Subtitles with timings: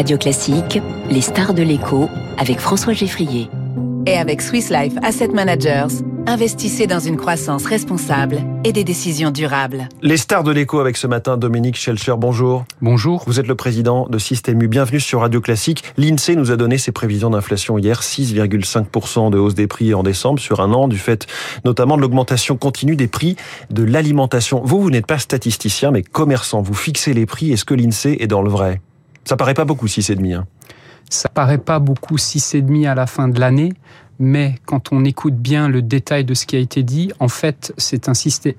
[0.00, 3.50] Radio Classique, les stars de l'écho avec François Geffrier.
[4.06, 9.90] Et avec Swiss Life Asset Managers, investissez dans une croissance responsable et des décisions durables.
[10.00, 12.64] Les stars de l'écho avec ce matin Dominique Schelcher, bonjour.
[12.80, 13.24] Bonjour.
[13.26, 14.68] Vous êtes le président de Système U.
[14.68, 15.84] Bienvenue sur Radio Classique.
[15.98, 20.40] L'INSEE nous a donné ses prévisions d'inflation hier, 6,5% de hausse des prix en décembre
[20.40, 21.26] sur un an, du fait
[21.66, 23.36] notamment de l'augmentation continue des prix
[23.68, 24.62] de l'alimentation.
[24.64, 26.62] Vous, vous n'êtes pas statisticien, mais commerçant.
[26.62, 27.52] Vous fixez les prix.
[27.52, 28.80] Est-ce que l'INSEE est dans le vrai?
[29.24, 30.34] Ça paraît pas beaucoup, 6,5%.
[30.34, 30.46] Hein.
[31.08, 33.72] Ça paraît pas beaucoup 6,5 à la fin de l'année,
[34.20, 37.72] mais quand on écoute bien le détail de ce qui a été dit, en fait,
[37.78, 38.54] c'est un système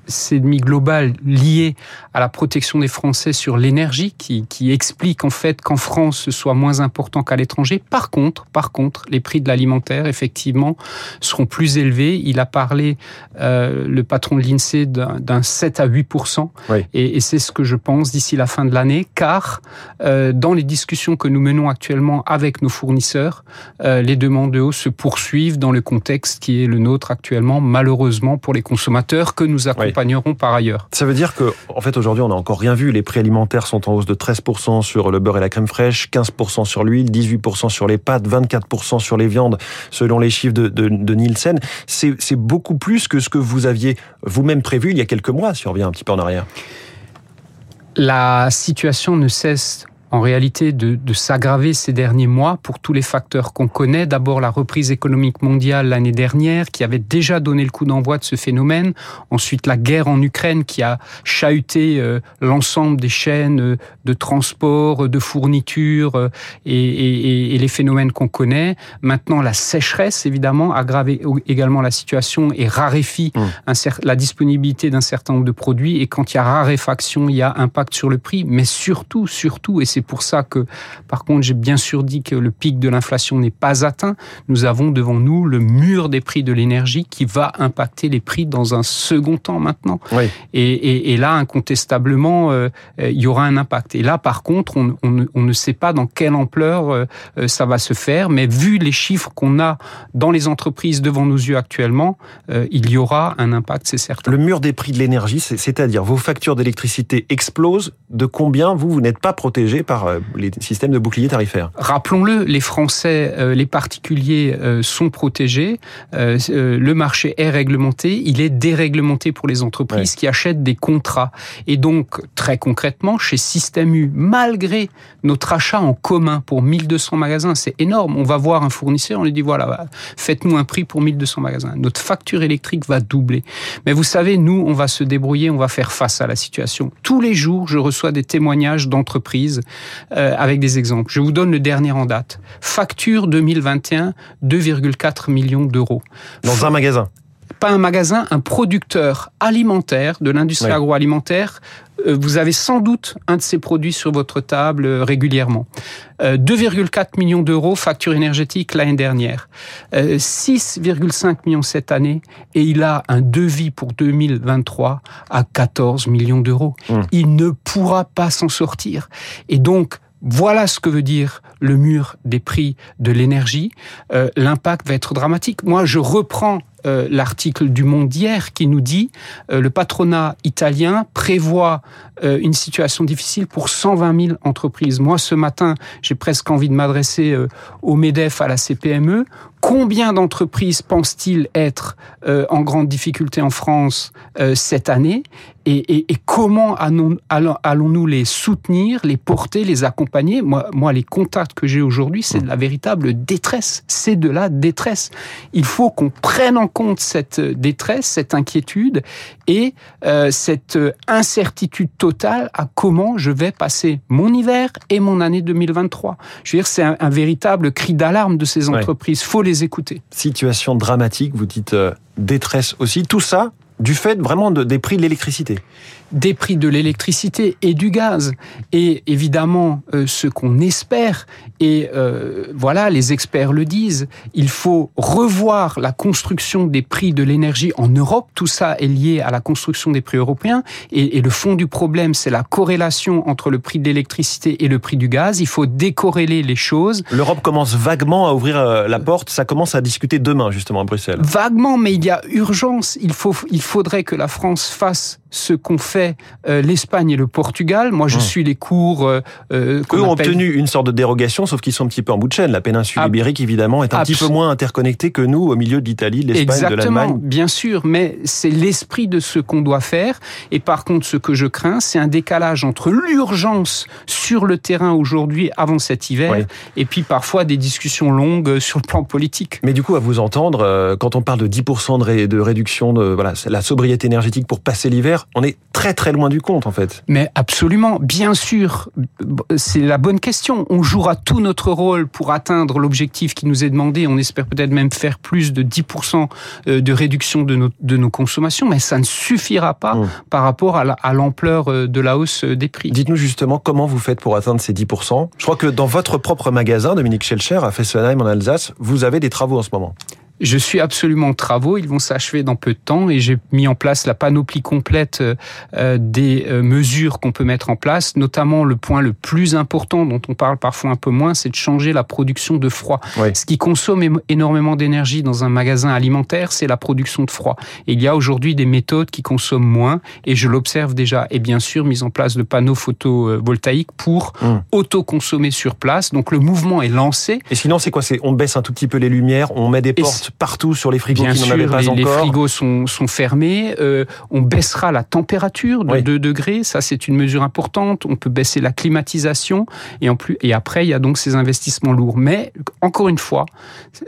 [0.57, 1.75] global lié
[2.13, 6.31] à la protection des Français sur l'énergie qui, qui explique en fait qu'en France ce
[6.31, 7.81] soit moins important qu'à l'étranger.
[7.89, 10.75] Par contre, par contre, les prix de l'alimentaire effectivement
[11.19, 12.19] seront plus élevés.
[12.23, 12.97] Il a parlé
[13.39, 16.49] euh, le patron de l'Insee d'un 7 à 8%
[16.93, 19.61] et, et c'est ce que je pense d'ici la fin de l'année, car
[20.01, 23.43] euh, dans les discussions que nous menons actuellement avec nos fournisseurs,
[23.83, 27.61] euh, les demandes de hausse se poursuivent dans le contexte qui est le nôtre actuellement,
[27.61, 30.87] malheureusement pour les consommateurs que nous accompagnerons par ailleurs.
[30.91, 32.91] Ça veut dire que, en fait, aujourd'hui, on n'a encore rien vu.
[32.91, 36.09] Les prix alimentaires sont en hausse de 13% sur le beurre et la crème fraîche,
[36.11, 39.57] 15% sur l'huile, 18% sur les pâtes, 24% sur les viandes,
[39.89, 41.59] selon les chiffres de, de, de Nielsen.
[41.87, 45.53] C'est beaucoup plus que ce que vous aviez vous-même prévu il y a quelques mois,
[45.53, 46.45] si on revient un petit peu en arrière.
[47.95, 53.01] La situation ne cesse en réalité de, de s'aggraver ces derniers mois pour tous les
[53.01, 54.05] facteurs qu'on connaît.
[54.05, 58.23] D'abord la reprise économique mondiale l'année dernière qui avait déjà donné le coup d'envoi de
[58.23, 58.93] ce phénomène.
[59.29, 65.09] Ensuite la guerre en Ukraine qui a chahuté euh, l'ensemble des chaînes euh, de transport,
[65.09, 66.29] de fourniture euh,
[66.65, 68.75] et, et, et, les phénomènes qu'on connaît.
[69.01, 71.09] Maintenant la sécheresse évidemment aggrave
[71.47, 73.41] également la situation et raréfie mmh.
[73.67, 73.73] un
[74.03, 76.01] la disponibilité d'un certain nombre de produits.
[76.01, 78.43] Et quand il y a raréfaction, il y a impact sur le prix.
[78.45, 80.65] Mais surtout, surtout, et c'est c'est pour ça que,
[81.07, 84.15] par contre, j'ai bien sûr dit que le pic de l'inflation n'est pas atteint.
[84.47, 88.47] Nous avons devant nous le mur des prix de l'énergie qui va impacter les prix
[88.47, 89.99] dans un second temps maintenant.
[90.11, 90.23] Oui.
[90.53, 93.93] Et, et, et, là, incontestablement, euh, il y aura un impact.
[93.93, 97.05] Et là, par contre, on, on, on ne sait pas dans quelle ampleur euh,
[97.47, 99.77] ça va se faire, mais vu les chiffres qu'on a
[100.15, 102.17] dans les entreprises devant nos yeux actuellement,
[102.49, 104.31] euh, il y aura un impact, c'est certain.
[104.31, 107.93] Le mur des prix de l'énergie, c'est-à-dire vos factures d'électricité explosent.
[108.09, 111.69] De combien vous, vous n'êtes pas protégé par euh, les systèmes de bouclier tarifaires.
[111.75, 115.81] Rappelons-le, les Français, euh, les particuliers euh, sont protégés.
[116.13, 118.21] Le marché est réglementé.
[118.25, 120.17] Il est déréglementé pour les entreprises ouais.
[120.17, 121.33] qui achètent des contrats.
[121.67, 124.89] Et donc, très concrètement, chez Système U, malgré
[125.23, 128.15] notre achat en commun pour 1200 magasins, c'est énorme.
[128.15, 131.73] On va voir un fournisseur, on lui dit voilà, faites-nous un prix pour 1200 magasins.
[131.75, 133.43] Notre facture électrique va doubler.
[133.85, 136.91] Mais vous savez, nous, on va se débrouiller, on va faire face à la situation.
[137.03, 139.59] Tous les jours, je reçois des témoignages d'entreprises
[140.11, 141.11] euh, avec des exemples.
[141.11, 142.39] Je vous donne le dernier en date.
[142.59, 146.01] Facture 2021, 2,4 millions d'euros.
[146.43, 147.09] Dans un magasin
[147.61, 150.75] pas un magasin, un producteur alimentaire de l'industrie oui.
[150.75, 151.61] agroalimentaire.
[152.07, 155.67] Euh, vous avez sans doute un de ces produits sur votre table euh, régulièrement.
[156.19, 159.49] 2,4 millions d'euros facture énergétique l'année dernière.
[159.91, 162.21] 6,5 millions cette année
[162.53, 165.01] et il a un devis pour 2023
[165.31, 166.75] à 14 millions d'euros.
[166.89, 167.01] Mmh.
[167.11, 169.09] Il ne pourra pas s'en sortir.
[169.49, 173.71] Et donc, voilà ce que veut dire le mur des prix de l'énergie.
[174.13, 175.63] Euh, L'impact va être dramatique.
[175.63, 179.11] Moi, je reprends euh, l'article du Monde d'hier qui nous dit
[179.51, 181.81] euh, le patronat italien prévoit
[182.23, 184.99] euh, une situation difficile pour 120 000 entreprises.
[184.99, 187.47] Moi, ce matin, j'ai presque envie de m'adresser euh,
[187.81, 189.25] au MEDEF, à la CPME.
[189.61, 191.95] Combien d'entreprises pensent-ils être
[192.25, 195.21] euh, en grande difficulté en France euh, cette année?
[195.67, 200.41] Et, et, et comment allons-nous les soutenir, les porter, les accompagner?
[200.41, 203.83] Moi, moi, les contacts que j'ai aujourd'hui, c'est de la véritable détresse.
[203.87, 205.11] C'est de la détresse.
[205.53, 209.03] Il faut qu'on prenne en compte cette détresse, cette inquiétude
[209.45, 215.43] et euh, cette incertitude totale à comment je vais passer mon hiver et mon année
[215.43, 216.17] 2023.
[216.43, 219.21] Je veux dire, c'est un, un, véritable cri d'alarme de ces entreprises.
[219.21, 219.27] Ouais.
[219.27, 220.01] Faut les écouter.
[220.11, 223.03] Situation dramatique, vous dites euh, détresse aussi.
[223.03, 223.51] Tout ça
[223.81, 225.59] du fait vraiment de, des prix de l'électricité
[226.11, 228.33] des prix de l'électricité et du gaz.
[228.71, 231.25] Et évidemment, euh, ce qu'on espère,
[231.59, 237.23] et euh, voilà, les experts le disent, il faut revoir la construction des prix de
[237.23, 238.29] l'énergie en Europe.
[238.35, 240.63] Tout ça est lié à la construction des prix européens.
[240.91, 244.67] Et, et le fond du problème, c'est la corrélation entre le prix de l'électricité et
[244.67, 245.39] le prix du gaz.
[245.39, 247.03] Il faut décorréler les choses.
[247.11, 249.29] L'Europe commence vaguement à ouvrir euh, la porte.
[249.29, 251.19] Ça commence à discuter demain, justement, à Bruxelles.
[251.21, 252.97] Vaguement, mais il y a urgence.
[253.01, 256.15] Il, faut, il faudrait que la France fasse ce qu'ont fait
[256.47, 257.91] euh, l'Espagne et le Portugal.
[257.91, 258.21] Moi, je mmh.
[258.21, 259.07] suis les cours.
[259.07, 262.11] Euh, euh Eux ont obtenu une sorte de dérogation, sauf qu'ils sont un petit peu
[262.11, 262.51] en bout de chaîne.
[262.51, 265.85] La péninsule ibérique, évidemment, est un petit peu moins interconnectée que nous au milieu de
[265.85, 267.17] l'Italie, de l'Espagne, de l'Allemagne.
[267.17, 270.19] Bien sûr, mais c'est l'esprit de ce qu'on doit faire.
[270.51, 274.91] Et par contre, ce que je crains, c'est un décalage entre l'urgence sur le terrain
[274.91, 276.45] aujourd'hui, avant cet hiver,
[276.75, 279.61] et puis parfois des discussions longues sur le plan politique.
[279.63, 282.93] Mais du coup, à vous entendre, euh, quand on parle de 10% de, de réduction
[282.93, 286.67] de voilà, la sobriété énergétique pour passer l'hiver, on est très très loin du compte
[286.67, 287.03] en fait.
[287.07, 288.89] Mais absolument, bien sûr,
[289.55, 290.65] c'est la bonne question.
[290.69, 294.07] On jouera tout notre rôle pour atteindre l'objectif qui nous est demandé.
[294.07, 296.27] On espère peut-être même faire plus de 10%
[296.67, 300.09] euh, de réduction de nos, de nos consommations, mais ça ne suffira pas mmh.
[300.29, 302.91] par rapport à l'ampleur euh, de la hausse des prix.
[302.91, 305.29] Dites-nous justement comment vous faites pour atteindre ces 10%.
[305.37, 309.19] Je crois que dans votre propre magasin, Dominique Schelcher, à Fessenheim en Alsace, vous avez
[309.19, 309.95] des travaux en ce moment.
[310.41, 313.67] Je suis absolument en travaux, ils vont s'achever dans peu de temps et j'ai mis
[313.67, 315.23] en place la panoplie complète
[315.75, 320.05] euh, des euh, mesures qu'on peut mettre en place, notamment le point le plus important
[320.05, 322.99] dont on parle parfois un peu moins, c'est de changer la production de froid.
[323.33, 327.55] Ce qui consomme énormément d'énergie dans un magasin alimentaire, c'est la production de froid.
[327.85, 331.27] Et il y a aujourd'hui des méthodes qui consomment moins et je l'observe déjà.
[331.29, 334.63] Et bien sûr, mise en place de panneaux photovoltaïques pour hum.
[334.71, 336.11] auto-consommer sur place.
[336.11, 337.39] Donc le mouvement est lancé.
[337.51, 338.01] Et sinon, c'est quoi?
[338.01, 340.91] C'est on baisse un tout petit peu les lumières, on met des portes partout sur
[340.91, 341.97] les frigos Bien qui n'en avaient pas les, encore.
[341.97, 343.75] Les frigos sont, sont fermés.
[343.79, 346.63] Euh, on baissera la température de 2 degrés.
[346.63, 348.05] Ça, c'est une mesure importante.
[348.05, 349.65] On peut baisser la climatisation.
[350.01, 352.17] Et, en plus, et après, il y a donc ces investissements lourds.
[352.17, 353.45] Mais, encore une fois,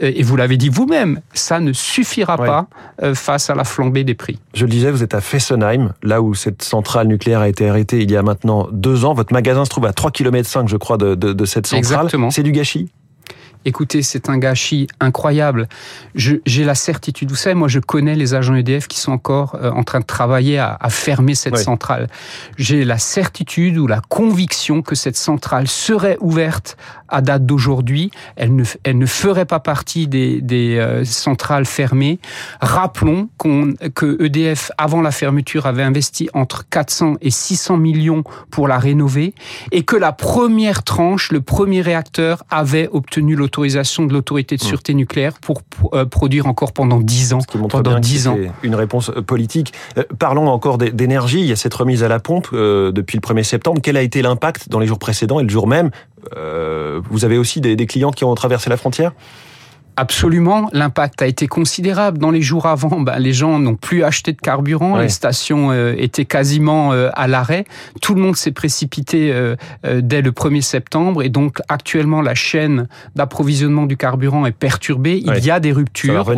[0.02, 2.66] euh, et vous l'avez dit vous-même, ça ne suffira pas
[3.02, 4.38] euh, face à la flambée des prix.
[4.54, 8.02] Je le disais, vous êtes à Fessenheim, là où cette centrale nucléaire a été arrêtée
[8.02, 9.14] il y a maintenant deux ans.
[9.14, 11.78] Votre magasin se trouve à 3 km je crois, de, de, de cette centrale.
[11.78, 12.30] Exactement.
[12.30, 12.90] C'est du gâchis?
[13.64, 15.68] Écoutez, c'est un gâchis incroyable.
[16.14, 19.70] J'ai la certitude, vous savez, moi je connais les agents EDF qui sont encore euh,
[19.70, 22.08] en train de travailler à, à fermer cette centrale.
[22.56, 26.76] J'ai la certitude ou la conviction que cette centrale serait ouverte
[27.14, 28.10] à date d'aujourd'hui.
[28.36, 32.18] Elle ne, elle ne ferait pas partie des, des euh, centrales fermées.
[32.60, 38.68] Rappelons qu'on que EDF, avant la fermeture, avait investi entre 400 et 600 millions pour
[38.68, 39.34] la rénover
[39.72, 44.64] et que la première tranche, le premier réacteur, avait obtenu l'autorisation autorisation de l'autorité de
[44.64, 44.66] mmh.
[44.66, 45.62] sûreté nucléaire pour
[45.92, 47.40] euh, produire encore pendant 10 ans.
[47.40, 48.36] Ce qui montre pendant bien 10 ans.
[48.62, 49.72] Une réponse euh, politique.
[49.96, 51.40] Euh, parlons encore d'énergie.
[51.40, 53.80] Il y a cette remise à la pompe depuis le 1er septembre.
[53.82, 55.90] Quel a été l'impact dans les jours précédents et le jour même
[57.10, 59.12] Vous avez aussi des clients qui ont traversé la frontière?
[59.96, 62.18] Absolument, l'impact a été considérable.
[62.18, 65.94] Dans les jours avant, ben, les gens n'ont plus acheté de carburant, les stations euh,
[65.96, 67.64] étaient quasiment euh, à l'arrêt.
[68.00, 69.54] Tout le monde s'est précipité euh,
[69.84, 75.22] dès le 1er septembre et donc actuellement la chaîne d'approvisionnement du carburant est perturbée.
[75.24, 76.34] Il y a des ruptures,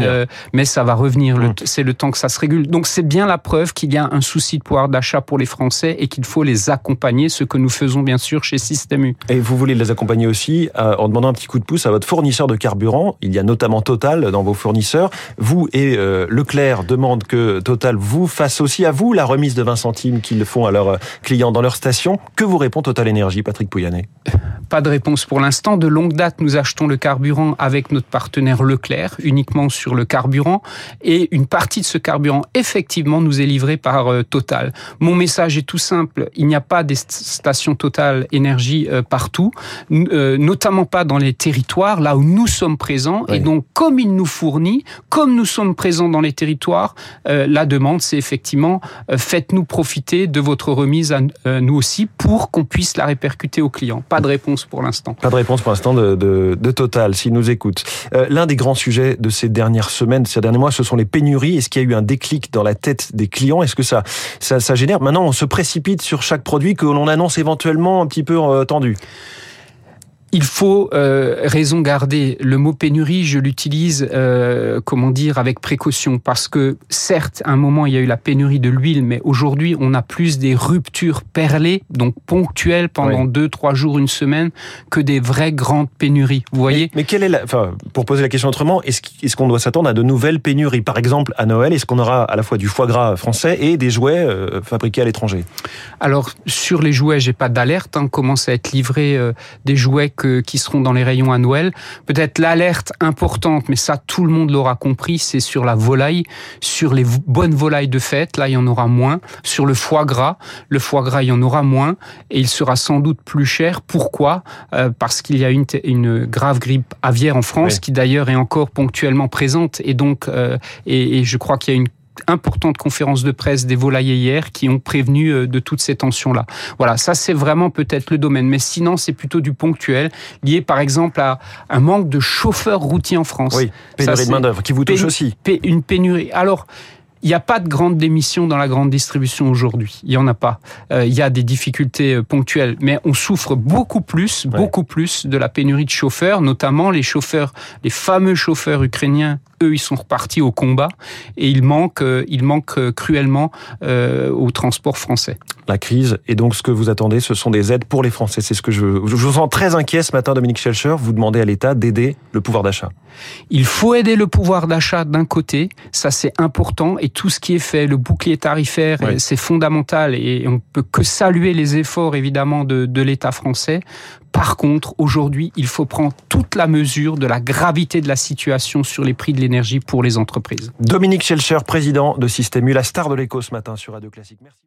[0.52, 1.36] mais ça va revenir.
[1.36, 1.54] Mmh.
[1.64, 2.66] C'est le temps que ça se régule.
[2.66, 5.46] Donc c'est bien la preuve qu'il y a un souci de pouvoir d'achat pour les
[5.46, 9.16] Français et qu'il faut les accompagner, ce que nous faisons bien sûr chez Système U.
[9.28, 12.06] Et vous voulez les accompagner aussi en demandant un petit coup de pouce à votre
[12.06, 13.16] fournisseur de carburant.
[13.22, 15.10] Il y a notamment Total dans vos fournisseurs.
[15.38, 19.62] Vous et euh, Leclerc demandent que Total vous fasse aussi à vous la remise de
[19.62, 22.18] 20 centimes qu'ils font à leurs euh, clients dans leur station.
[22.36, 24.08] Que vous répond Total Énergie, Patrick Pouyanné?
[24.68, 25.76] Pas de réponse pour l'instant.
[25.76, 30.62] De longue date, nous achetons le carburant avec notre partenaire Leclerc, uniquement sur le carburant.
[31.02, 34.72] Et une partie de ce carburant, effectivement, nous est livrée par euh, Total.
[35.00, 36.30] Mon message est tout simple.
[36.34, 39.50] Il n'y a pas des stations Total Énergie partout,
[39.90, 43.24] notamment pas dans les territoires, là où nous sommes présents.
[43.26, 46.94] Et donc, comme il nous fournit, comme nous sommes présents dans les territoires,
[47.28, 48.80] euh, la demande, c'est effectivement
[49.10, 53.62] euh, faites-nous profiter de votre remise à euh, nous aussi pour qu'on puisse la répercuter
[53.62, 54.02] aux clients.
[54.08, 55.14] Pas de réponse pour l'instant.
[55.14, 57.84] Pas de réponse pour l'instant de, de, de, Total, s'il nous écoute.
[58.28, 61.56] L'un des grands sujets de ces dernières semaines, ces derniers mois, ce sont les pénuries.
[61.56, 63.62] Est-ce qu'il y a eu un déclic dans la tête des clients?
[63.62, 64.02] Est-ce que ça,
[64.40, 65.00] ça, ça génère?
[65.00, 68.96] Maintenant, on se précipite sur chaque produit que l'on annonce éventuellement un petit peu tendu
[70.32, 72.36] il faut euh, raison garder.
[72.40, 77.56] Le mot pénurie, je l'utilise, euh, comment dire, avec précaution, parce que certes, à un
[77.56, 80.54] moment, il y a eu la pénurie de l'huile, mais aujourd'hui, on a plus des
[80.54, 84.50] ruptures perlées, donc ponctuelles pendant deux, trois jours, une semaine,
[84.90, 86.44] que des vraies grandes pénuries.
[86.52, 89.60] Vous voyez Mais, quelle est la, enfin, pour poser la question autrement, est-ce qu'on doit
[89.60, 90.82] s'attendre à de nouvelles pénuries?
[90.82, 93.76] Par exemple, à Noël, est-ce qu'on aura à la fois du foie gras français et
[93.76, 95.44] des jouets euh, fabriqués à l'étranger?
[96.00, 97.96] Alors sur les jouets, j'ai pas d'alerte.
[97.96, 99.18] Hein, commence à être livré
[99.64, 101.72] des jouets qui seront dans les rayons à Noël.
[102.06, 106.24] Peut-être l'alerte importante, mais ça tout le monde l'aura compris, c'est sur la volaille,
[106.60, 109.20] sur les bonnes volailles de fête, là il y en aura moins.
[109.42, 111.96] Sur le foie gras, le foie gras il y en aura moins
[112.30, 113.80] et il sera sans doute plus cher.
[113.82, 114.42] Pourquoi?
[114.72, 118.36] Euh, Parce qu'il y a une, une, grave grippe aviaire en France qui d'ailleurs est
[118.36, 121.88] encore ponctuellement présente et donc euh, et, et je crois qu'il y a une
[122.26, 126.46] importante conférence de presse des volaillers hier qui ont prévenu euh, de toutes ces tensions-là.
[126.78, 128.46] Voilà, ça c'est vraiment peut-être le domaine.
[128.46, 130.10] Mais sinon, c'est plutôt du ponctuel,
[130.42, 133.54] lié par exemple à un manque de chauffeurs routiers en France.
[133.56, 135.36] Oui, pénurie de main-d'œuvre qui vous touche aussi.
[135.62, 136.30] Une pénurie.
[136.32, 136.66] Alors,
[137.22, 140.00] il n'y a pas de grande démission dans la grande distribution aujourd'hui.
[140.04, 140.60] Il n'y en a pas.
[140.92, 145.26] Euh, il y a des difficultés euh, ponctuelles, mais on souffre beaucoup plus, beaucoup plus
[145.26, 149.40] de la pénurie de chauffeurs, notamment les chauffeurs, les fameux chauffeurs ukrainiens.
[149.62, 150.88] Eux, ils sont repartis au combat
[151.36, 153.50] et il manque, euh, il manque cruellement
[153.82, 155.38] au transport français.
[155.68, 158.40] La crise et donc ce que vous attendez, ce sont des aides pour les Français.
[158.40, 160.94] C'est ce que je, je vous sens très inquiet ce matin, Dominique Schelcher.
[160.98, 162.90] Vous demandez à l'État d'aider le pouvoir d'achat.
[163.50, 167.54] Il faut aider le pouvoir d'achat d'un côté, ça c'est important et tout ce qui
[167.54, 172.64] est fait, le bouclier tarifaire, c'est fondamental et on peut que saluer les efforts évidemment
[172.64, 173.80] de, de l'État français.
[174.36, 178.82] Par contre, aujourd'hui, il faut prendre toute la mesure de la gravité de la situation
[178.82, 180.72] sur les prix de l'énergie pour les entreprises.
[180.78, 184.40] Dominique Schelcher, président de Système U, la star de l'écho ce matin sur Radio Classique.
[184.42, 184.58] Merci.